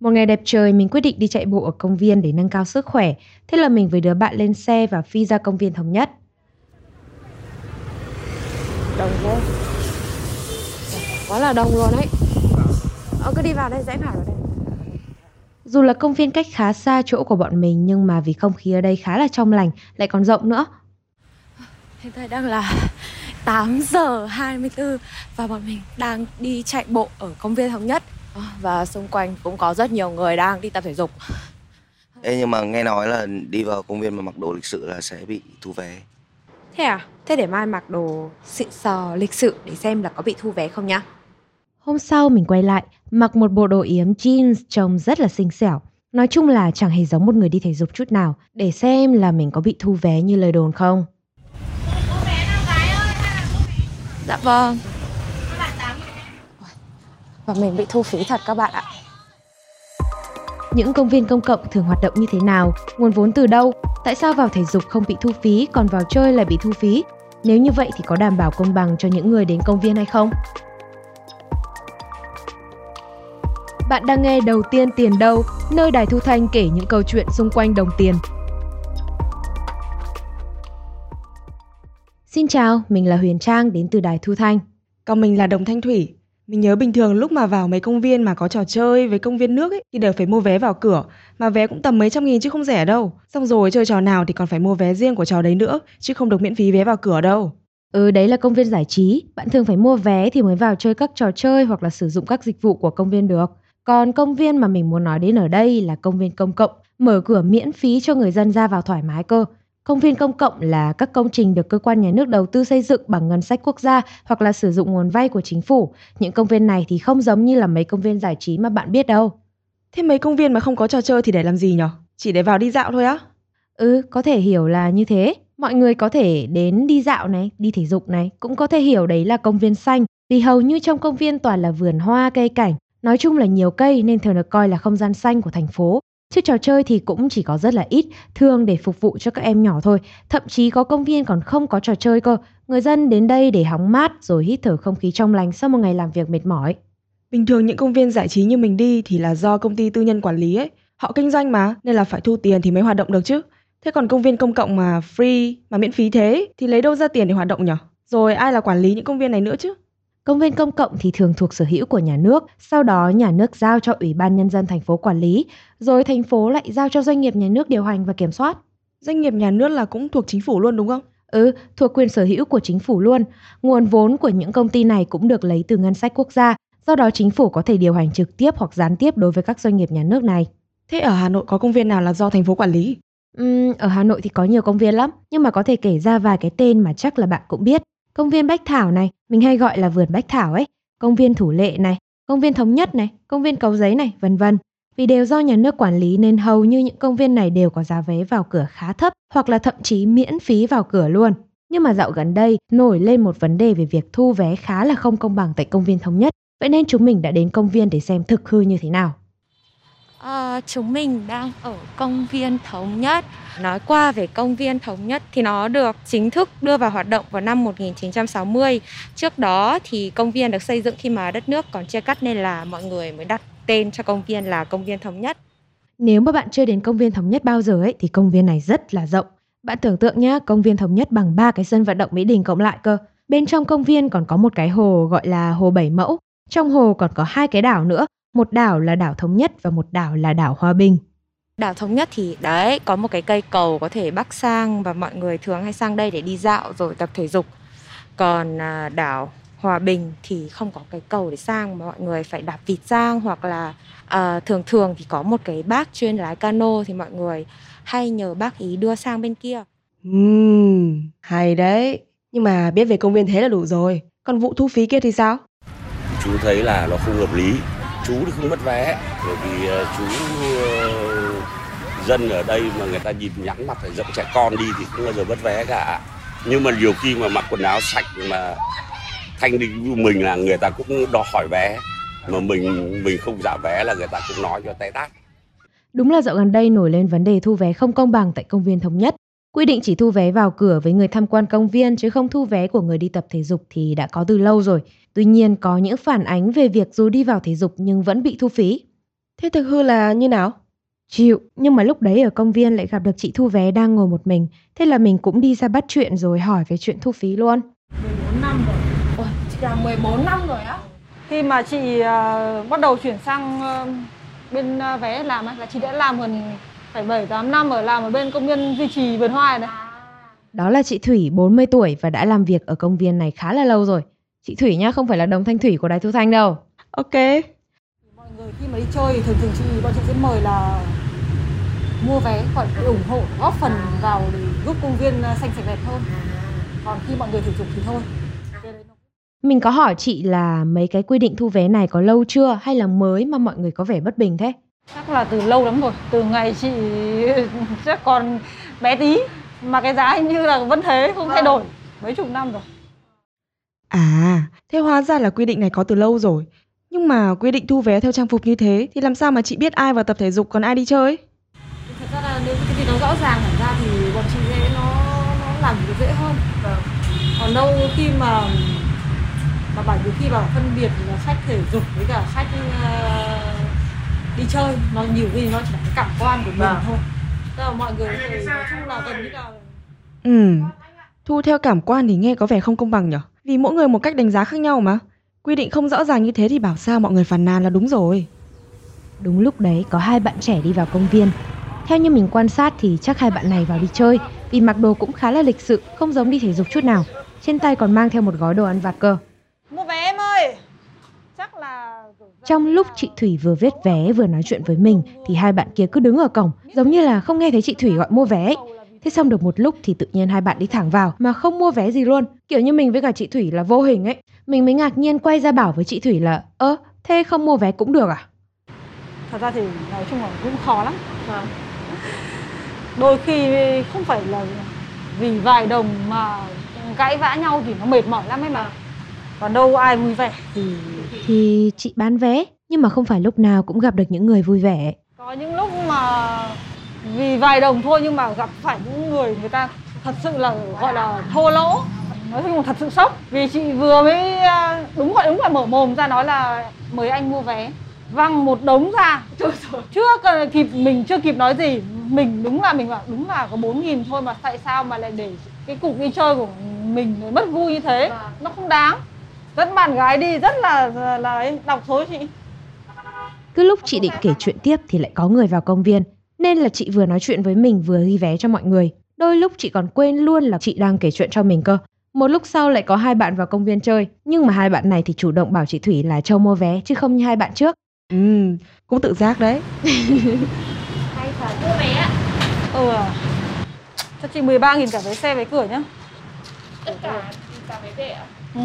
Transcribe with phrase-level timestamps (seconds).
[0.00, 2.48] Một ngày đẹp trời mình quyết định đi chạy bộ ở công viên để nâng
[2.48, 3.14] cao sức khỏe.
[3.46, 6.10] Thế là mình với đứa bạn lên xe và phi ra công viên thống nhất.
[8.98, 9.36] Đông quá
[11.28, 12.06] Quá là đông luôn ấy
[13.24, 14.36] Ờ cứ đi vào đây rẽ phải vào đây
[15.64, 18.52] Dù là công viên cách khá xa chỗ của bọn mình nhưng mà vì không
[18.52, 20.66] khí ở đây khá là trong lành, lại còn rộng nữa.
[22.00, 22.72] Hiện tại đang là
[23.44, 24.98] 8 giờ 24
[25.36, 28.02] và bọn mình đang đi chạy bộ ở công viên thống nhất
[28.60, 31.10] và xung quanh cũng có rất nhiều người đang đi tập thể dục.
[32.22, 34.86] Ê, nhưng mà nghe nói là đi vào công viên mà mặc đồ lịch sự
[34.86, 35.96] là sẽ bị thu vé.
[36.76, 37.06] Thế à?
[37.26, 40.50] Thế để mai mặc đồ xịn sò lịch sự để xem là có bị thu
[40.50, 41.02] vé không nhá.
[41.78, 45.50] Hôm sau mình quay lại, mặc một bộ đồ yếm jeans trông rất là xinh
[45.50, 45.80] xẻo.
[46.12, 49.12] Nói chung là chẳng hề giống một người đi thể dục chút nào, để xem
[49.12, 51.04] là mình có bị thu vé như lời đồn không.
[54.26, 54.78] Dạ vâng.
[57.46, 58.82] Và mình bị thu phí thật các bạn ạ.
[60.74, 62.72] Những công viên công cộng thường hoạt động như thế nào?
[62.98, 63.72] Nguồn vốn từ đâu?
[64.04, 66.72] Tại sao vào thể dục không bị thu phí, còn vào chơi lại bị thu
[66.72, 67.04] phí?
[67.44, 69.96] Nếu như vậy thì có đảm bảo công bằng cho những người đến công viên
[69.96, 70.30] hay không?
[73.88, 77.26] Bạn đang nghe Đầu tiên tiền đâu, nơi Đài Thu Thanh kể những câu chuyện
[77.30, 78.14] xung quanh đồng tiền.
[82.26, 84.58] Xin chào, mình là Huyền Trang đến từ Đài Thu Thanh.
[85.04, 86.16] Còn mình là Đồng Thanh Thủy.
[86.46, 89.18] Mình nhớ bình thường lúc mà vào mấy công viên mà có trò chơi với
[89.18, 91.04] công viên nước ấy thì đều phải mua vé vào cửa,
[91.38, 93.12] mà vé cũng tầm mấy trăm nghìn chứ không rẻ đâu.
[93.28, 95.80] Xong rồi chơi trò nào thì còn phải mua vé riêng của trò đấy nữa,
[96.00, 97.52] chứ không được miễn phí vé vào cửa đâu.
[97.92, 99.24] Ừ, đấy là công viên giải trí.
[99.36, 102.08] Bạn thường phải mua vé thì mới vào chơi các trò chơi hoặc là sử
[102.08, 103.50] dụng các dịch vụ của công viên được.
[103.84, 106.70] Còn công viên mà mình muốn nói đến ở đây là công viên công cộng,
[106.98, 109.44] mở cửa miễn phí cho người dân ra vào thoải mái cơ.
[109.86, 112.64] Công viên công cộng là các công trình được cơ quan nhà nước đầu tư
[112.64, 115.62] xây dựng bằng ngân sách quốc gia hoặc là sử dụng nguồn vay của chính
[115.62, 115.92] phủ.
[116.18, 118.68] Những công viên này thì không giống như là mấy công viên giải trí mà
[118.68, 119.32] bạn biết đâu.
[119.92, 121.88] Thế mấy công viên mà không có trò chơi thì để làm gì nhở?
[122.16, 123.18] Chỉ để vào đi dạo thôi á?
[123.74, 125.34] Ừ, có thể hiểu là như thế.
[125.58, 128.80] Mọi người có thể đến đi dạo này, đi thể dục này, cũng có thể
[128.80, 131.98] hiểu đấy là công viên xanh vì hầu như trong công viên toàn là vườn
[131.98, 132.74] hoa cây cảnh.
[133.02, 135.68] Nói chung là nhiều cây nên thường được coi là không gian xanh của thành
[135.68, 136.00] phố.
[136.30, 139.30] Chứ trò chơi thì cũng chỉ có rất là ít, thường để phục vụ cho
[139.30, 139.98] các em nhỏ thôi.
[140.28, 142.36] Thậm chí có công viên còn không có trò chơi cơ.
[142.68, 145.70] Người dân đến đây để hóng mát rồi hít thở không khí trong lành sau
[145.70, 146.74] một ngày làm việc mệt mỏi.
[147.30, 149.90] Bình thường những công viên giải trí như mình đi thì là do công ty
[149.90, 150.70] tư nhân quản lý ấy.
[150.96, 153.40] Họ kinh doanh mà, nên là phải thu tiền thì mới hoạt động được chứ.
[153.84, 156.94] Thế còn công viên công cộng mà free, mà miễn phí thế thì lấy đâu
[156.94, 157.76] ra tiền để hoạt động nhở?
[158.06, 159.74] Rồi ai là quản lý những công viên này nữa chứ?
[160.26, 163.30] Công viên công cộng thì thường thuộc sở hữu của nhà nước, sau đó nhà
[163.30, 165.46] nước giao cho Ủy ban Nhân dân thành phố quản lý,
[165.78, 168.58] rồi thành phố lại giao cho doanh nghiệp nhà nước điều hành và kiểm soát.
[169.00, 171.00] Doanh nghiệp nhà nước là cũng thuộc chính phủ luôn đúng không?
[171.26, 173.24] Ừ, thuộc quyền sở hữu của chính phủ luôn.
[173.62, 176.56] Nguồn vốn của những công ty này cũng được lấy từ ngân sách quốc gia,
[176.86, 179.42] do đó chính phủ có thể điều hành trực tiếp hoặc gián tiếp đối với
[179.42, 180.46] các doanh nghiệp nhà nước này.
[180.88, 182.96] Thế ở Hà Nội có công viên nào là do thành phố quản lý?
[183.42, 185.98] Uhm, ở Hà Nội thì có nhiều công viên lắm, nhưng mà có thể kể
[185.98, 187.82] ra vài cái tên mà chắc là bạn cũng biết.
[188.16, 190.66] Công viên Bách Thảo này, mình hay gọi là vườn Bách Thảo ấy,
[190.98, 194.12] công viên Thủ Lệ này, công viên Thống Nhất này, công viên Cầu Giấy này,
[194.20, 194.58] vân vân.
[194.96, 197.70] Vì đều do nhà nước quản lý nên hầu như những công viên này đều
[197.70, 201.08] có giá vé vào cửa khá thấp hoặc là thậm chí miễn phí vào cửa
[201.08, 201.32] luôn.
[201.70, 204.84] Nhưng mà dạo gần đây nổi lên một vấn đề về việc thu vé khá
[204.84, 206.32] là không công bằng tại công viên Thống Nhất.
[206.60, 209.12] Vậy nên chúng mình đã đến công viên để xem thực hư như thế nào.
[210.18, 213.24] À, chúng mình đang ở công viên Thống Nhất.
[213.60, 217.08] Nói qua về công viên Thống Nhất thì nó được chính thức đưa vào hoạt
[217.08, 218.80] động vào năm 1960.
[219.14, 222.22] Trước đó thì công viên được xây dựng khi mà đất nước còn chia cắt
[222.22, 225.38] nên là mọi người mới đặt tên cho công viên là công viên Thống Nhất.
[225.98, 228.46] Nếu mà bạn chưa đến công viên Thống Nhất bao giờ ấy thì công viên
[228.46, 229.26] này rất là rộng.
[229.62, 232.24] Bạn tưởng tượng nhá, công viên Thống Nhất bằng ba cái sân vận động Mỹ
[232.24, 232.98] Đình cộng lại cơ.
[233.28, 236.18] Bên trong công viên còn có một cái hồ gọi là hồ Bảy Mẫu.
[236.50, 238.06] Trong hồ còn có hai cái đảo nữa,
[238.36, 240.98] một đảo là đảo Thống Nhất và một đảo là đảo Hòa Bình.
[241.56, 244.92] Đảo Thống Nhất thì đấy có một cái cây cầu có thể bắc sang và
[244.92, 247.46] mọi người thường hay sang đây để đi dạo rồi tập thể dục.
[248.16, 252.22] Còn à, đảo Hòa Bình thì không có cái cầu để sang mà mọi người
[252.22, 253.74] phải đạp vịt sang hoặc là
[254.06, 257.46] à, thường thường thì có một cái bác chuyên lái cano thì mọi người
[257.84, 259.62] hay nhờ bác ý đưa sang bên kia.
[260.04, 262.00] Ừm, hay đấy.
[262.32, 264.02] Nhưng mà biết về công viên thế là đủ rồi.
[264.24, 265.36] Còn vụ thu phí kia thì sao?
[266.24, 267.52] Chú thấy là nó không hợp lý.
[268.06, 270.04] Chú thì không mất vé bởi vì ờ, chú
[270.60, 271.32] ờ,
[272.06, 274.84] dân ở đây mà người ta nhìn nhẵn mặt phải dẫn trẻ con đi thì
[274.90, 276.00] không bao giờ mất vé cả.
[276.44, 278.54] Nhưng mà nhiều khi mà mặc quần áo sạch mà
[279.40, 281.78] thanh đi của mình là người ta cũng đòi hỏi vé
[282.28, 285.10] mà mình mình không giả vé là người ta cũng nói cho tay tát.
[285.92, 288.44] Đúng là dạo gần đây nổi lên vấn đề thu vé không công bằng tại
[288.44, 289.15] công viên Thống Nhất.
[289.56, 292.28] Quy định chỉ thu vé vào cửa với người tham quan công viên chứ không
[292.28, 294.82] thu vé của người đi tập thể dục thì đã có từ lâu rồi.
[295.14, 298.22] Tuy nhiên có những phản ánh về việc dù đi vào thể dục nhưng vẫn
[298.22, 298.80] bị thu phí.
[299.42, 300.52] Thế thực hư là như nào?
[301.08, 303.94] Chịu, nhưng mà lúc đấy ở công viên lại gặp được chị thu vé đang
[303.94, 304.46] ngồi một mình.
[304.74, 307.60] Thế là mình cũng đi ra bắt chuyện rồi hỏi về chuyện thu phí luôn.
[308.02, 308.76] 14 năm rồi.
[309.18, 310.78] Ôi, chị làm 14 năm rồi á.
[311.28, 313.88] Khi mà chị uh, bắt đầu chuyển sang uh,
[314.52, 316.42] bên uh, vé làm ấy, là chị đã làm gần
[316.96, 319.70] phải 7 8 năm ở làm ở bên công viên duy trì vườn hoa này.
[320.52, 323.52] Đó là chị Thủy 40 tuổi và đã làm việc ở công viên này khá
[323.52, 324.02] là lâu rồi.
[324.46, 326.56] Chị Thủy nhá, không phải là đồng thanh thủy của Đài Thu Thanh đâu.
[326.90, 327.12] Ok.
[328.16, 330.84] Mọi người khi mà đi chơi thì thường thường chị bọn chị sẽ mời là
[332.08, 333.72] mua vé gọi để ủng hộ góp phần
[334.02, 336.00] vào để giúp công viên xanh sạch đẹp hơn.
[336.84, 338.00] Còn khi mọi người thể dục thì thôi.
[339.42, 342.58] Mình có hỏi chị là mấy cái quy định thu vé này có lâu chưa
[342.62, 344.52] hay là mới mà mọi người có vẻ bất bình thế?
[344.94, 346.70] Chắc là từ lâu lắm rồi, từ ngày chị
[347.84, 348.38] chắc còn
[348.80, 349.18] bé tí
[349.62, 351.62] mà cái giá hình như là vẫn thế không thay đổi
[352.02, 352.62] mấy chục năm rồi.
[353.88, 354.42] À,
[354.72, 356.46] thế hóa ra là quy định này có từ lâu rồi.
[356.90, 359.42] Nhưng mà quy định thu vé theo trang phục như thế thì làm sao mà
[359.42, 361.18] chị biết ai vào tập thể dục còn ai đi chơi?
[362.00, 364.70] Thật ra là nếu cái gì nó rõ ràng hẳn ra thì bọn chị sẽ
[364.74, 364.94] nó
[365.40, 366.34] nó làm việc dễ hơn.
[366.62, 366.80] Vâng.
[367.40, 368.40] Còn đâu khi mà
[369.76, 373.55] mà bởi vì khi mà phân biệt là khách thể dục với cả khách uh,
[374.36, 376.76] đi chơi nó nhiều khi nó chỉ là cái cảm quan của mình vâng.
[376.86, 376.96] thôi.
[377.56, 379.50] Tức là mọi người thì nói chung là gần như là
[380.24, 380.54] Ừ,
[381.24, 383.20] thu theo cảm quan thì nghe có vẻ không công bằng nhở?
[383.44, 384.98] Vì mỗi người một cách đánh giá khác nhau mà.
[385.42, 387.70] Quy định không rõ ràng như thế thì bảo sao mọi người phàn nàn là
[387.70, 388.26] đúng rồi.
[389.20, 391.30] Đúng lúc đấy có hai bạn trẻ đi vào công viên.
[391.86, 394.18] Theo như mình quan sát thì chắc hai bạn này vào đi chơi
[394.50, 397.04] vì mặc đồ cũng khá là lịch sự, không giống đi thể dục chút nào.
[397.42, 399.16] Trên tay còn mang theo một gói đồ ăn vặt cơ.
[402.44, 405.68] Trong lúc chị Thủy vừa viết vé vừa nói chuyện với mình thì hai bạn
[405.74, 408.24] kia cứ đứng ở cổng, giống như là không nghe thấy chị Thủy gọi mua
[408.24, 408.56] vé ấy.
[409.04, 411.58] Thế xong được một lúc thì tự nhiên hai bạn đi thẳng vào mà không
[411.58, 412.24] mua vé gì luôn.
[412.48, 414.16] Kiểu như mình với cả chị Thủy là vô hình ấy.
[414.46, 417.56] Mình mới ngạc nhiên quay ra bảo với chị Thủy là Ơ, thế không mua
[417.56, 418.26] vé cũng được à?
[419.30, 419.60] Thật ra thì
[419.90, 420.94] nói chung là cũng khó lắm.
[421.28, 421.46] Vâng.
[423.00, 423.52] Đôi khi
[423.92, 424.46] không phải là
[425.20, 426.40] vì vài đồng mà
[426.96, 428.70] cãi vã nhau thì nó mệt mỏi lắm ấy mà.
[429.40, 430.62] Còn đâu ai vui vẻ thì...
[431.26, 434.42] Thì chị bán vé, nhưng mà không phải lúc nào cũng gặp được những người
[434.42, 434.92] vui vẻ.
[435.16, 436.38] Có những lúc mà
[437.16, 439.68] vì vài đồng thôi nhưng mà gặp phải những người người ta
[440.04, 441.82] thật sự là gọi là thô lỗ.
[442.32, 443.18] Nói chung là thật sự sốc.
[443.30, 444.32] Vì chị vừa mới
[444.96, 447.70] đúng gọi đúng là mở mồm ra nói là mời anh mua vé.
[448.12, 449.22] Văng một đống ra.
[449.94, 451.82] Chưa cần kịp mình chưa kịp nói gì.
[452.06, 454.98] Mình đúng là mình bảo đúng là có bốn nghìn thôi mà tại sao mà
[454.98, 455.30] lại để
[455.66, 456.46] cái cục đi chơi của
[456.84, 458.10] mình mất vui như thế?
[458.40, 458.98] Nó không đáng
[459.56, 462.18] dẫn bạn gái đi rất là là, là đọc số chị
[463.54, 466.02] Cứ lúc chị định kể chuyện tiếp thì lại có người vào công viên
[466.38, 468.90] nên là chị vừa nói chuyện với mình vừa ghi vé cho mọi người.
[469.16, 471.78] Đôi lúc chị còn quên luôn là chị đang kể chuyện cho mình cơ.
[472.12, 474.88] Một lúc sau lại có hai bạn vào công viên chơi, nhưng mà hai bạn
[474.88, 477.36] này thì chủ động bảo chị Thủy là châu mua vé chứ không như hai
[477.36, 477.74] bạn trước.
[478.12, 478.56] Ừ,
[478.86, 479.60] cũng tự giác đấy.
[481.16, 482.10] Hay thật, mua vé ạ.
[482.74, 483.14] Ừ à.
[484.22, 485.82] Cho chị 13 nghìn cả vé xe vé cửa nhá.
[486.84, 487.32] Tất cả
[487.68, 488.24] cả vé về ạ?
[488.54, 488.60] Ừ.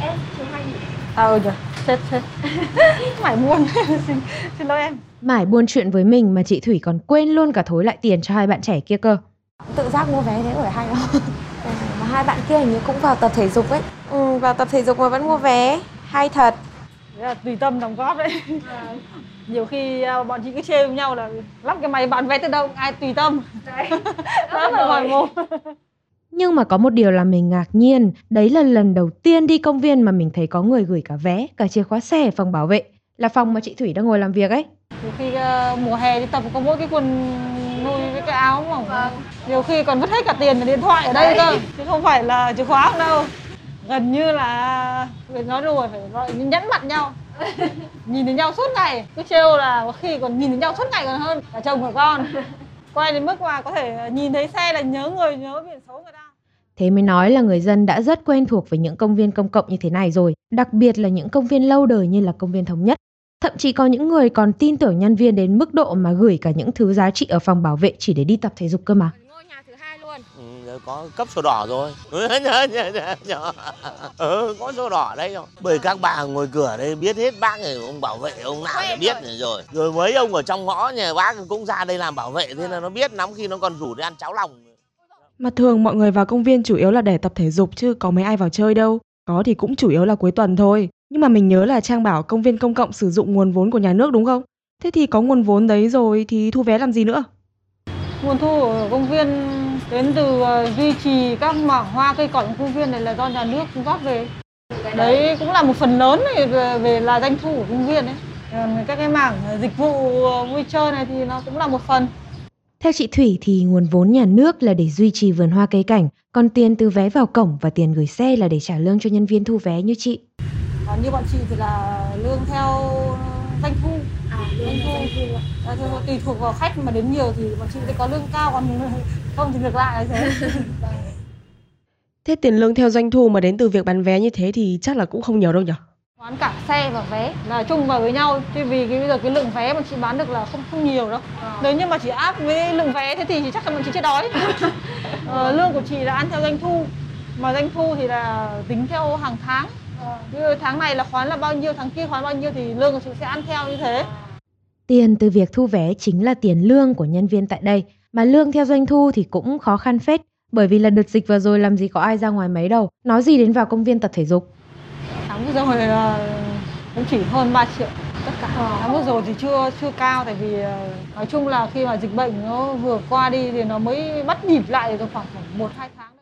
[0.00, 0.76] Em, chú hai nghìn.
[1.16, 1.50] À ừ nhỉ,
[1.86, 2.20] chết chết.
[3.22, 3.66] Mải buồn,
[4.06, 4.16] xin,
[4.58, 4.96] xin lỗi em.
[5.22, 8.22] Mải buôn chuyện với mình mà chị Thủy còn quên luôn cả thối lại tiền
[8.22, 9.16] cho hai bạn trẻ kia cơ.
[9.76, 11.20] Tự giác mua vé thế ở hay không?
[12.00, 13.80] mà hai bạn kia hình như cũng vào tập thể dục ấy.
[14.10, 15.80] Ừ, vào tập thể dục mà vẫn mua vé.
[16.04, 16.54] Hay thật.
[17.18, 18.42] Đấy là tùy tâm đóng góp đấy.
[19.46, 21.30] Nhiều khi uh, bọn chị cứ chê với nhau là
[21.62, 23.40] lắp cái máy bán vé từ đâu ai tùy tâm.
[23.66, 23.90] Đấy.
[24.52, 25.28] Đó là ngoài mồm.
[26.30, 29.58] Nhưng mà có một điều là mình ngạc nhiên, đấy là lần đầu tiên đi
[29.58, 32.30] công viên mà mình thấy có người gửi cả vé, cả chìa khóa xe ở
[32.36, 32.82] phòng bảo vệ,
[33.16, 34.64] là phòng mà chị Thủy đang ngồi làm việc ấy.
[35.02, 37.34] Nhiều khi uh, mùa hè đi tập có mỗi cái quần
[37.84, 38.84] nuôi với cái áo mỏng.
[38.88, 39.12] Vâng.
[39.48, 42.02] Nhiều khi còn vứt hết cả tiền và điện thoại ở đây cơ, chứ không
[42.02, 43.24] phải là chìa khóa không đâu.
[43.88, 47.12] Gần như là phải nói đùa phải gọi nhẫn mặt nhau.
[48.06, 50.84] nhìn thấy nhau suốt ngày, cứ trêu là có khi còn nhìn thấy nhau suốt
[50.92, 52.26] ngày còn hơn cả chồng của con.
[52.98, 56.00] Quay đến mức mà có thể nhìn thấy xe là nhớ người, nhớ biển số
[56.02, 56.32] người ta.
[56.76, 59.48] Thế mới nói là người dân đã rất quen thuộc với những công viên công
[59.48, 62.32] cộng như thế này rồi, đặc biệt là những công viên lâu đời như là
[62.38, 62.98] công viên Thống Nhất.
[63.40, 66.38] Thậm chí có những người còn tin tưởng nhân viên đến mức độ mà gửi
[66.40, 68.80] cả những thứ giá trị ở phòng bảo vệ chỉ để đi tập thể dục
[68.84, 69.10] cơ mà.
[69.28, 70.20] Ngôi nhà thứ hai luôn.
[70.36, 70.42] Ừ,
[70.84, 71.92] có cấp sổ đỏ rồi
[74.18, 77.60] ừ, có sổ đỏ đây rồi bởi các bà ngồi cửa đây biết hết bác
[77.60, 80.66] này ông bảo vệ ông nào thì biết này rồi rồi mấy ông ở trong
[80.66, 83.48] ngõ nhà bác cũng ra đây làm bảo vệ thế là nó biết lắm khi
[83.48, 84.50] nó còn rủ đi ăn cháo lòng
[85.38, 87.94] Mà thường mọi người vào công viên chủ yếu là để tập thể dục chứ
[87.94, 88.98] có mấy ai vào chơi đâu.
[89.24, 90.88] Có thì cũng chủ yếu là cuối tuần thôi.
[91.10, 93.70] Nhưng mà mình nhớ là Trang bảo công viên công cộng sử dụng nguồn vốn
[93.70, 94.42] của nhà nước đúng không?
[94.82, 97.24] Thế thì có nguồn vốn đấy rồi thì thu vé làm gì nữa?
[98.22, 99.57] Nguồn thu ở công viên
[99.90, 103.14] đến từ uh, duy trì các mảng hoa cây cỏ trong công viên này là
[103.14, 104.26] do nhà nước cấp về.
[104.96, 108.14] Đấy cũng là một phần lớn về, về là doanh thu của công viên đấy.
[108.86, 109.92] Các cái mảng dịch vụ
[110.52, 112.06] vui chơi này thì nó cũng là một phần.
[112.80, 115.82] Theo chị Thủy thì nguồn vốn nhà nước là để duy trì vườn hoa cây
[115.82, 118.98] cảnh, còn tiền từ vé vào cổng và tiền gửi xe là để trả lương
[118.98, 120.20] cho nhân viên thu vé như chị.
[120.86, 122.90] Còn như bọn chị thì là lương theo
[123.62, 123.90] doanh thu.
[124.58, 125.96] À, doanh thu.
[125.96, 128.50] À, tùy thuộc vào khách mà đến nhiều thì bọn chị sẽ có lương cao
[128.52, 128.80] còn
[129.36, 130.30] không thì ngược lại thế.
[132.24, 134.78] Thế tiền lương theo doanh thu mà đến từ việc bán vé như thế thì
[134.82, 135.72] chắc là cũng không nhiều đâu nhỉ?
[136.18, 139.18] Bán cả xe và vé là chung vào với nhau Chứ vì cái bây giờ
[139.18, 141.58] cái lượng vé mà chị bán được là không không nhiều đâu à.
[141.62, 144.00] Nếu như mà chị áp với lượng vé thế thì chắc là bọn chị chết
[144.00, 144.28] đói
[145.28, 146.86] ờ, Lương của chị là ăn theo doanh thu
[147.38, 149.66] Mà doanh thu thì là tính theo hàng tháng
[150.32, 152.92] Như tháng này là khoán là bao nhiêu, tháng kia khoán bao nhiêu thì lương
[152.92, 154.04] của chị sẽ ăn theo như thế
[154.88, 158.24] Tiền từ việc thu vé chính là tiền lương của nhân viên tại đây Mà
[158.24, 160.20] lương theo doanh thu thì cũng khó khăn phết
[160.52, 162.88] bởi vì là đợt dịch vừa rồi làm gì có ai ra ngoài mấy đâu
[163.04, 164.54] Nói gì đến vào công viên tập thể dục.
[165.28, 166.18] Tháng vừa rồi là
[166.94, 167.88] cũng chỉ hơn 3 triệu
[168.26, 168.78] tất cả.
[168.80, 171.96] Tháng vừa rồi thì chưa chưa cao Tại vì ờ, nói chung là khi mà
[171.96, 175.26] dịch bệnh nó vừa qua đi thì nó mới bắt nhịp lại được khoảng
[175.58, 176.12] một hai tháng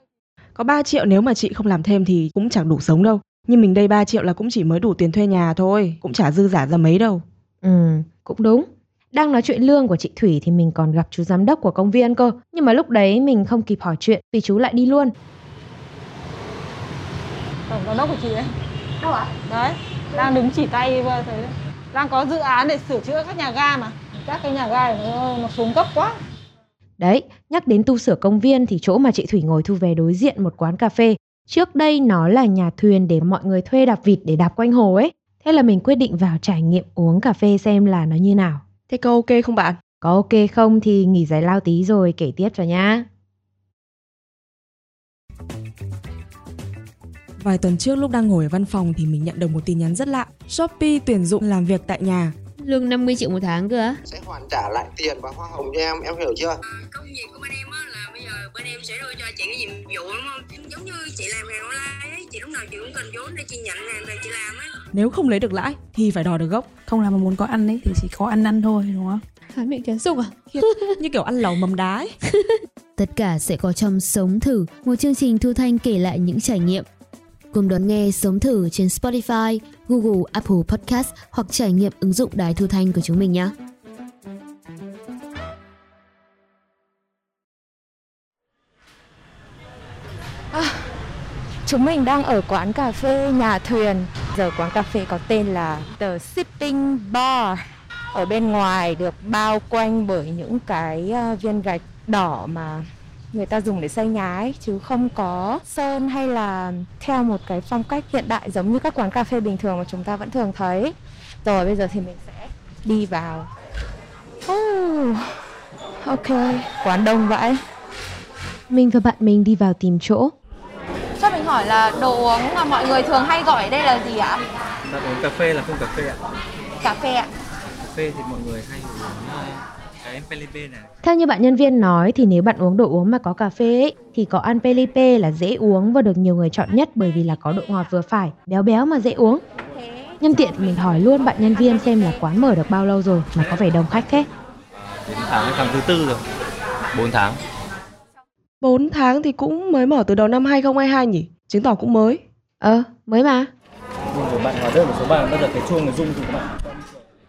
[0.55, 3.21] Có 3 triệu nếu mà chị không làm thêm thì cũng chẳng đủ sống đâu
[3.47, 6.13] Nhưng mình đây 3 triệu là cũng chỉ mới đủ tiền thuê nhà thôi Cũng
[6.13, 7.23] chả dư giả ra mấy đâu
[7.61, 8.65] Ừ, cũng đúng
[9.17, 11.71] đang nói chuyện lương của chị Thủy thì mình còn gặp chú giám đốc của
[11.71, 12.31] công viên cơ.
[12.53, 15.11] Nhưng mà lúc đấy mình không kịp hỏi chuyện vì chú lại đi luôn.
[17.71, 18.45] Tổng giám đốc của chị ấy.
[19.03, 19.27] Đâu ạ?
[19.51, 19.73] Đấy,
[20.17, 21.45] đang đứng chỉ tay vừa thấy
[21.93, 23.93] đang có dự án để sửa chữa các nhà ga mà.
[24.27, 26.15] Các cái nhà ga nó, nó xuống cấp quá.
[26.99, 29.95] Đấy, nhắc đến tu sửa công viên thì chỗ mà chị Thủy ngồi thu về
[29.95, 31.17] đối diện một quán cà phê.
[31.49, 34.73] Trước đây nó là nhà thuyền để mọi người thuê đạp vịt để đạp quanh
[34.73, 35.13] hồ ấy.
[35.47, 38.35] Thế là mình quyết định vào trải nghiệm uống cà phê xem là nó như
[38.35, 38.61] nào.
[38.89, 39.75] Thế có ok không bạn?
[40.01, 43.05] Có ok không thì nghỉ giải lao tí rồi kể tiếp cho nhá.
[47.43, 49.79] Vài tuần trước lúc đang ngồi ở văn phòng thì mình nhận được một tin
[49.79, 50.27] nhắn rất lạ.
[50.49, 52.33] Shopee tuyển dụng làm việc tại nhà.
[52.65, 53.97] Lương 50 triệu một tháng cơ á?
[54.05, 56.57] Sẽ hoàn trả lại tiền và hoa hồng cho em, em hiểu chưa?
[56.93, 57.96] Công việc của bên em á là
[58.55, 60.71] bên em sẽ đưa cho chị cái nhiệm vụ đúng không?
[60.71, 63.45] Giống như chị làm hàng online ấy, chị lúc nào chị cũng cần vốn để
[63.49, 64.69] chị nhận hàng rồi chị làm ấy.
[64.93, 66.71] Nếu không lấy được lãi thì phải đòi được gốc.
[66.87, 69.21] Không làm mà muốn có ăn ấy thì chỉ có ăn ăn thôi đúng không?
[69.55, 70.25] Hán miệng kéo sục à?
[70.99, 72.11] như kiểu ăn lẩu mầm đá ấy.
[72.97, 76.41] Tất cả sẽ có trong Sống Thử, một chương trình Thu Thanh kể lại những
[76.41, 76.85] trải nghiệm.
[77.53, 82.31] Cùng đón nghe Sống Thử trên Spotify, Google, Apple Podcast hoặc trải nghiệm ứng dụng
[82.35, 83.49] đài Thu Thanh của chúng mình nhé.
[91.67, 94.07] Chúng mình đang ở quán cà phê nhà thuyền.
[94.37, 97.59] Giờ quán cà phê có tên là The Shipping Bar.
[98.15, 102.85] Ở bên ngoài được bao quanh bởi những cái ờ, viên gạch đỏ mà
[103.33, 107.41] người ta dùng để xây nhà ấy chứ không có sơn hay là theo một
[107.47, 110.05] cái phong cách hiện đại giống như các quán cà phê bình thường mà chúng
[110.05, 110.93] ta vẫn thường thấy.
[111.45, 112.49] Rồi bây giờ thì mình sẽ
[112.85, 113.47] đi vào.
[114.53, 115.17] Oh,
[116.05, 116.29] ok,
[116.85, 117.57] quán đông vậy.
[118.69, 120.31] Mình và bạn mình đi vào tìm chỗ.
[121.47, 124.39] Hỏi là đồ uống mà mọi người thường hay gọi ở đây là gì ạ?
[124.93, 126.15] Bạn uống cà phê là không cà phê ạ?
[126.83, 127.27] Cà phê ạ.
[127.79, 129.47] Cà phê thì mọi người hay uống
[130.05, 130.81] cái Pelipe này.
[131.03, 133.51] Theo như bạn nhân viên nói thì nếu bạn uống đồ uống mà có cà
[133.51, 136.89] phê ấy, thì có ăn Pelipe là dễ uống và được nhiều người chọn nhất
[136.95, 139.39] bởi vì là có độ ngọt vừa phải, béo béo mà dễ uống.
[140.21, 143.03] Nhân tiện mình hỏi luôn bạn nhân viên xem là quán mở được bao lâu
[143.03, 144.25] rồi mà có vẻ đông khách thế.
[145.09, 146.19] 4 tháng tháng thứ tư rồi.
[146.99, 147.33] 4 tháng.
[148.61, 151.29] 4 tháng thì cũng mới mở từ đầu năm 2022 nhỉ?
[151.49, 152.19] Chứng tỏ cũng mới.
[152.59, 153.47] Ờ, mới mà.
[154.31, 156.33] Rồi bạn hóa đơn một số bạn bây giờ cái chuông nó rung thì các
[156.33, 156.59] bạn.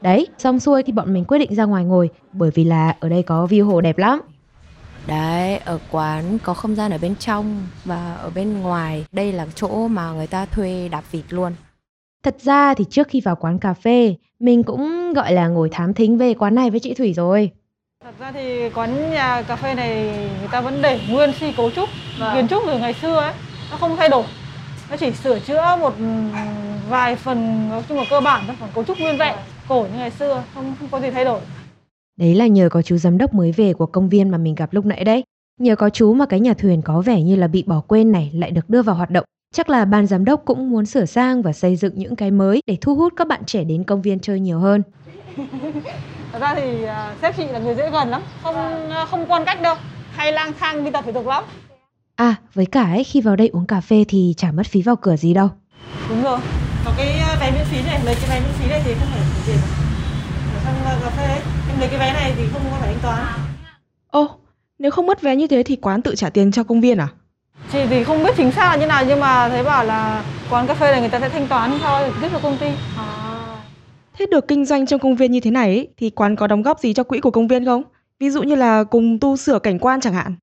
[0.02, 3.10] Đấy, xong xuôi thì bọn mình quyết định ra ngoài ngồi bởi vì là ở
[3.10, 4.22] đây có view hồ đẹp lắm.
[5.08, 9.06] Đấy, ở quán có không gian ở bên trong và ở bên ngoài.
[9.12, 11.54] Đây là chỗ mà người ta thuê đạp vịt luôn.
[12.24, 15.94] Thật ra thì trước khi vào quán cà phê, mình cũng gọi là ngồi thám
[15.94, 17.52] thính về quán này với chị Thủy rồi.
[18.04, 19.94] Thật ra thì quán nhà cà phê này
[20.40, 22.36] người ta vẫn để nguyên si cấu trúc, vâng.
[22.36, 23.34] kiến trúc từ ngày xưa ấy,
[23.72, 24.24] nó không thay đổi.
[24.90, 25.94] Nó chỉ sửa chữa một
[26.90, 29.36] vài phần nói chung là cơ bản thôi, phần cấu trúc nguyên vẹn,
[29.68, 31.40] cổ như ngày xưa, không không có gì thay đổi.
[32.18, 34.74] Đấy là nhờ có chú giám đốc mới về của công viên mà mình gặp
[34.74, 35.24] lúc nãy đấy.
[35.60, 38.32] Nhờ có chú mà cái nhà thuyền có vẻ như là bị bỏ quên này
[38.34, 39.26] lại được đưa vào hoạt động.
[39.54, 42.62] Chắc là ban giám đốc cũng muốn sửa sang và xây dựng những cái mới
[42.68, 44.84] để thu hút các bạn trẻ đến công viên chơi nhiều hơn.
[46.32, 46.86] Thật ra thì
[47.22, 48.56] sếp chị là người dễ gần lắm, không
[49.10, 49.76] không quan cách đâu,
[50.12, 51.44] hay lang thang đi tập thể dục lắm.
[52.18, 54.96] À, với cả ấy, khi vào đây uống cà phê thì chả mất phí vào
[54.96, 55.50] cửa gì đâu.
[56.10, 56.40] Đúng rồi,
[56.86, 57.08] có cái
[57.40, 59.58] vé miễn phí này, lấy cái vé miễn phí này thì không phải tiền.
[60.54, 63.02] Ở trong cà phê ấy, em lấy cái vé này thì không có phải thanh
[63.02, 63.26] toán.
[64.08, 64.30] Ô,
[64.80, 67.08] nếu không mất vé như thế thì quán tự trả tiền cho công viên à?
[67.72, 70.68] Chị thì không biết chính xác là như nào nhưng mà thấy bảo là quán
[70.68, 72.68] cà phê này người ta sẽ thanh toán thôi tiếp cho công ty.
[72.98, 73.14] À.
[74.18, 76.62] Thế được kinh doanh trong công viên như thế này ấy, thì quán có đóng
[76.62, 77.84] góp gì cho quỹ của công viên không?
[78.20, 80.36] Ví dụ như là cùng tu sửa cảnh quan chẳng hạn.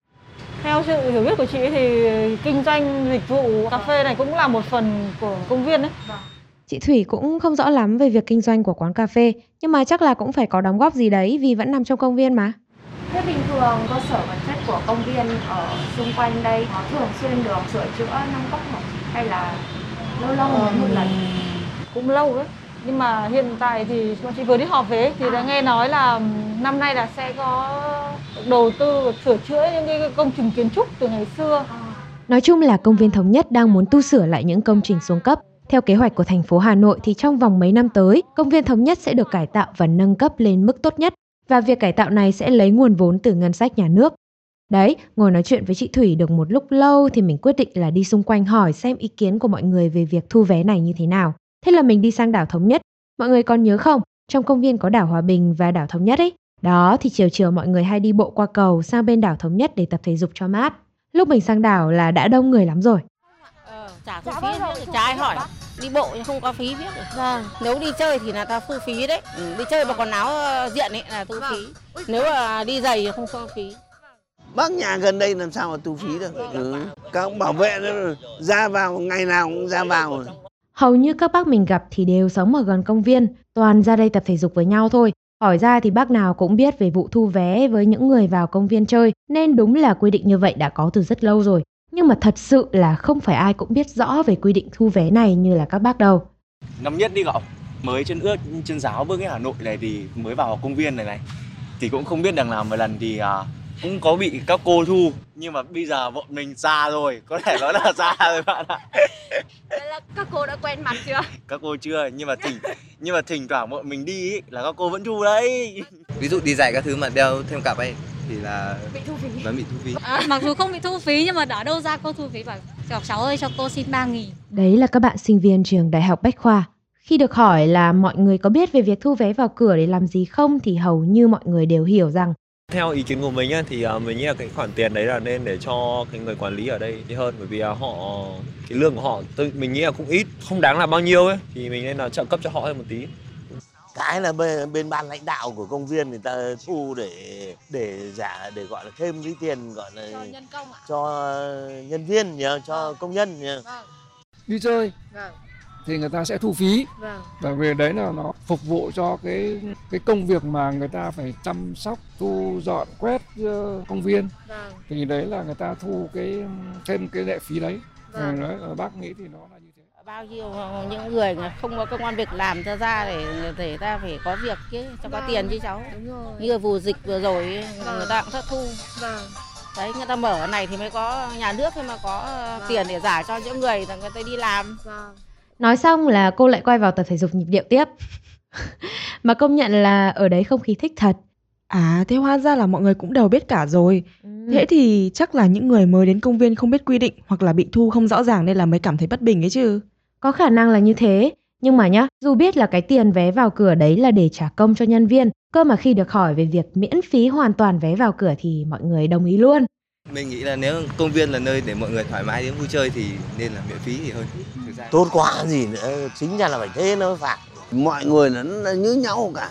[0.64, 2.06] Theo sự hiểu biết của chị thì
[2.44, 5.90] kinh doanh dịch vụ cà phê này cũng là một phần của công viên đấy.
[6.66, 9.72] Chị Thủy cũng không rõ lắm về việc kinh doanh của quán cà phê, nhưng
[9.72, 12.16] mà chắc là cũng phải có đóng góp gì đấy vì vẫn nằm trong công
[12.16, 12.52] viên mà.
[13.12, 15.66] Thế bình thường cơ sở vật chất của công viên ở
[15.96, 18.82] xung quanh đây có thường xuyên được sửa chữa nâng cấp không?
[19.12, 19.54] Hay là
[20.22, 21.08] lâu lâu mới một lần?
[21.94, 22.46] Cũng lâu đấy.
[22.86, 25.88] Nhưng mà hiện tại thì bọn chị vừa đi họp về thì đã nghe nói
[25.88, 26.20] là
[26.60, 27.80] năm nay là sẽ có
[28.48, 31.64] đầu tư sửa chữa những cái công trình kiến trúc từ ngày xưa.
[32.28, 35.00] Nói chung là công viên Thống Nhất đang muốn tu sửa lại những công trình
[35.00, 35.40] xuống cấp.
[35.68, 38.48] Theo kế hoạch của thành phố Hà Nội thì trong vòng mấy năm tới, công
[38.48, 41.14] viên Thống Nhất sẽ được cải tạo và nâng cấp lên mức tốt nhất
[41.48, 44.14] và việc cải tạo này sẽ lấy nguồn vốn từ ngân sách nhà nước.
[44.70, 47.68] Đấy, ngồi nói chuyện với chị Thủy được một lúc lâu thì mình quyết định
[47.74, 50.64] là đi xung quanh hỏi xem ý kiến của mọi người về việc thu vé
[50.64, 51.34] này như thế nào.
[51.64, 52.82] Thế là mình đi sang đảo Thống Nhất.
[53.18, 54.00] Mọi người còn nhớ không?
[54.28, 56.32] Trong công viên có đảo Hòa Bình và đảo Thống Nhất ấy.
[56.62, 59.56] Đó thì chiều chiều mọi người hay đi bộ qua cầu sang bên đảo Thống
[59.56, 60.74] Nhất để tập thể dục cho mát.
[61.12, 63.00] Lúc mình sang đảo là đã đông người lắm rồi.
[63.66, 65.36] Ờ, chả thu phí nữa, chả ai hỏi
[65.80, 67.02] đi bộ nhưng không có phí biết được.
[67.16, 67.44] Vâng.
[67.62, 69.20] Nếu đi chơi thì là ta thu phí đấy.
[69.36, 71.56] Ừ, đi chơi mà quần áo ờ, diện ấy là thu phí.
[72.08, 73.74] Nếu mà đi giày thì không thu phí.
[74.54, 76.34] Bác nhà gần đây làm sao mà thu phí được.
[76.52, 76.74] Ừ.
[77.12, 80.24] Các bảo vệ nó ra vào ngày nào cũng ra vào.
[80.76, 83.96] Hầu như các bác mình gặp thì đều sống ở gần công viên, toàn ra
[83.96, 85.12] đây tập thể dục với nhau thôi.
[85.42, 88.46] Hỏi ra thì bác nào cũng biết về vụ thu vé với những người vào
[88.46, 91.42] công viên chơi, nên đúng là quy định như vậy đã có từ rất lâu
[91.42, 91.62] rồi.
[91.92, 94.88] Nhưng mà thật sự là không phải ai cũng biết rõ về quy định thu
[94.88, 96.22] vé này như là các bác đâu.
[96.82, 97.40] Năm nhất đi cậu,
[97.82, 100.96] mới chân ướt chân giáo bước cái Hà Nội này thì mới vào công viên
[100.96, 101.20] này này
[101.80, 103.46] thì cũng không biết đằng nào một lần thì uh,
[103.84, 107.38] cũng có bị các cô thu nhưng mà bây giờ bọn mình già rồi có
[107.44, 108.78] thể nói là già rồi bạn ạ
[109.70, 111.20] là các cô đã quen mặt chưa?
[111.48, 112.58] các cô chưa nhưng mà thỉnh
[113.00, 115.82] nhưng mà thỉnh thoảng bọn mình đi ý, là các cô vẫn thu đấy
[116.20, 117.94] ví dụ đi giày các thứ mà đeo thêm cặp ấy
[118.28, 119.28] thì là Bị thu phí.
[119.44, 121.80] vẫn bị thu phí À, mặc dù không bị thu phí nhưng mà ở đâu
[121.80, 122.56] ra cô thu phí bảo
[122.90, 125.90] chọc cháu ơi cho cô xin 3 nghìn Đấy là các bạn sinh viên trường
[125.90, 126.64] Đại học Bách Khoa.
[127.00, 129.86] Khi được hỏi là mọi người có biết về việc thu vé vào cửa để
[129.86, 132.34] làm gì không thì hầu như mọi người đều hiểu rằng
[132.68, 135.04] Theo ý kiến của mình á, thì à, mình nghĩ là cái khoản tiền đấy
[135.04, 138.24] là nên để cho cái người quản lý ở đây hơn bởi vì họ
[138.68, 141.26] cái lương của họ tôi mình nghĩ là cũng ít không đáng là bao nhiêu
[141.26, 143.06] ấy thì mình nên là trợ cấp cho họ hơn một tí
[143.94, 147.10] Cái là bên, bên ban lãnh đạo của công viên người ta thu để
[147.68, 150.78] để giả để gọi là thêm cái tiền gọi là Cho nhân công ạ?
[150.88, 151.32] cho
[151.88, 153.62] nhân viên nhờ cho công nhân nhờ.
[154.46, 155.32] đi chơi Vâng.
[155.86, 157.22] Thì người ta sẽ thu phí Vâng.
[157.42, 161.10] bởi vì đấy là nó phục vụ cho cái cái công việc mà người ta
[161.10, 164.72] phải chăm sóc thu dọn quét ờ, công viên Vâng.
[164.88, 166.44] thì đấy là người ta thu cái
[166.86, 167.80] thêm cái lệ phí đấy
[168.12, 168.40] Vâng.
[168.40, 170.52] Đấy bác nghĩ thì nó là như thế Bao nhiêu
[170.90, 174.36] những người không có công an việc làm cho ra để để ta phải có
[174.42, 175.82] việc chứ cho có Vâng, tiền chứ cháu.
[175.94, 176.34] đúng rồi.
[176.40, 177.96] Như vụ dịch vừa rồi Vâng.
[177.98, 178.66] người ta cũng thất thu.
[179.00, 179.22] Vâng.
[179.76, 182.60] Đấy người ta mở cái này thì mới có nhà nước thì mà có ờ,
[182.68, 184.78] tiền để giả cho những người người ta đi làm.
[184.84, 185.14] Vâng.
[185.58, 187.84] Nói xong là cô lại quay vào tập thể dục nhịp điệu tiếp.
[189.22, 191.16] mà công nhận là ở đấy không khí thích thật.
[191.68, 194.02] À thế hóa ra là mọi người cũng đều biết cả rồi.
[194.52, 197.42] Thế thì chắc là những người mới đến công viên không biết quy định hoặc
[197.42, 199.80] là bị thu không rõ ràng nên là mới cảm thấy bất bình ấy chứ.
[200.20, 201.32] Có khả năng là như thế.
[201.60, 204.48] Nhưng mà nhá, dù biết là cái tiền vé vào cửa đấy là để trả
[204.56, 207.78] công cho nhân viên, cơ mà khi được hỏi về việc miễn phí hoàn toàn
[207.78, 209.64] vé vào cửa thì mọi người đồng ý luôn.
[210.14, 212.66] Mình nghĩ là nếu công viên là nơi để mọi người thoải mái đến vui
[212.70, 213.04] chơi thì
[213.38, 214.24] nên là miễn phí thì hơn
[214.66, 217.38] thực ra Tốt quá gì nữa, chính ra là phải thế nó mới phải.
[217.70, 219.50] Mọi người nó là như nhau cả.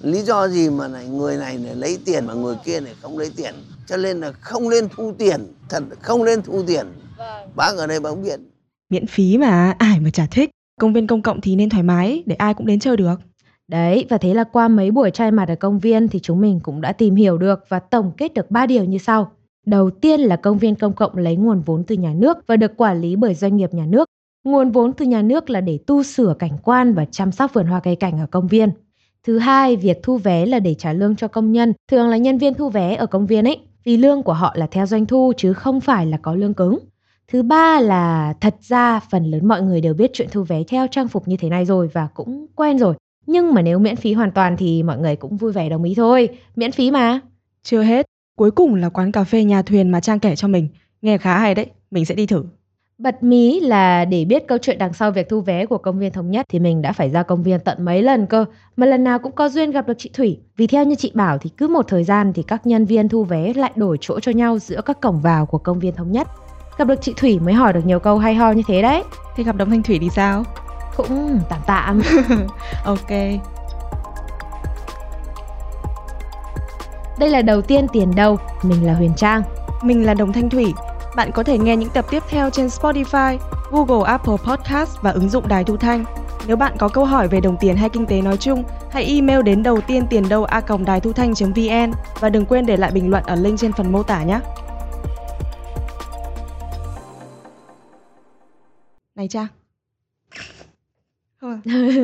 [0.00, 3.18] Lý do gì mà này người này này lấy tiền mà người kia này không
[3.18, 3.54] lấy tiền.
[3.86, 6.86] Cho nên là không nên thu tiền, thật không nên thu tiền.
[7.56, 8.40] Bác ở đây bác biết.
[8.90, 10.50] Miễn phí mà, ai mà chả thích.
[10.80, 13.20] Công viên công cộng thì nên thoải mái để ai cũng đến chơi được.
[13.68, 16.60] Đấy, và thế là qua mấy buổi trai mặt ở công viên thì chúng mình
[16.62, 19.32] cũng đã tìm hiểu được và tổng kết được 3 điều như sau.
[19.66, 22.76] Đầu tiên là công viên công cộng lấy nguồn vốn từ nhà nước và được
[22.76, 24.08] quản lý bởi doanh nghiệp nhà nước.
[24.44, 27.66] Nguồn vốn từ nhà nước là để tu sửa cảnh quan và chăm sóc vườn
[27.66, 28.70] hoa cây cảnh ở công viên.
[29.24, 32.38] Thứ hai, việc thu vé là để trả lương cho công nhân, thường là nhân
[32.38, 35.32] viên thu vé ở công viên ấy, vì lương của họ là theo doanh thu
[35.36, 36.78] chứ không phải là có lương cứng.
[37.32, 40.86] Thứ ba là thật ra phần lớn mọi người đều biết chuyện thu vé theo
[40.90, 42.94] trang phục như thế này rồi và cũng quen rồi.
[43.26, 45.94] Nhưng mà nếu miễn phí hoàn toàn thì mọi người cũng vui vẻ đồng ý
[45.94, 47.20] thôi, miễn phí mà.
[47.62, 50.68] Chưa hết, cuối cùng là quán cà phê nhà thuyền mà Trang kể cho mình.
[51.02, 52.44] Nghe khá hay đấy, mình sẽ đi thử.
[52.98, 56.12] Bật mí là để biết câu chuyện đằng sau việc thu vé của công viên
[56.12, 58.44] Thống Nhất thì mình đã phải ra công viên tận mấy lần cơ.
[58.76, 60.38] Mà lần nào cũng có duyên gặp được chị Thủy.
[60.56, 63.24] Vì theo như chị bảo thì cứ một thời gian thì các nhân viên thu
[63.24, 66.28] vé lại đổi chỗ cho nhau giữa các cổng vào của công viên Thống Nhất.
[66.78, 69.02] Gặp được chị Thủy mới hỏi được nhiều câu hay ho như thế đấy.
[69.36, 70.44] Thế gặp Đồng Thanh Thủy thì sao?
[70.96, 72.02] Cũng tạm tạm.
[72.84, 73.10] ok.
[77.18, 79.42] Đây là đầu tiên tiền đâu, mình là Huyền Trang.
[79.82, 80.74] Mình là Đồng Thanh Thủy.
[81.16, 83.38] Bạn có thể nghe những tập tiếp theo trên Spotify,
[83.70, 86.04] Google Apple Podcast và ứng dụng Đài Thu Thanh.
[86.46, 89.42] Nếu bạn có câu hỏi về đồng tiền hay kinh tế nói chung, hãy email
[89.42, 93.10] đến đầu tiên tiền đâu a đài thu thanh.vn và đừng quên để lại bình
[93.10, 94.40] luận ở link trên phần mô tả nhé.
[99.14, 99.46] Này Trang.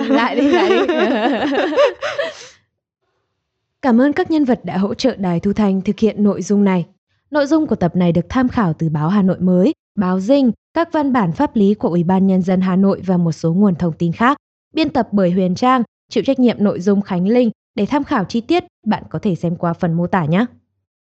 [0.08, 0.76] lại đi, lại đi.
[3.82, 6.64] Cảm ơn các nhân vật đã hỗ trợ Đài Thu Thanh thực hiện nội dung
[6.64, 6.86] này.
[7.30, 10.52] Nội dung của tập này được tham khảo từ báo Hà Nội mới, báo Dinh,
[10.74, 13.52] các văn bản pháp lý của Ủy ban Nhân dân Hà Nội và một số
[13.52, 14.36] nguồn thông tin khác.
[14.74, 17.50] Biên tập bởi Huyền Trang, chịu trách nhiệm nội dung Khánh Linh.
[17.74, 20.46] Để tham khảo chi tiết, bạn có thể xem qua phần mô tả nhé.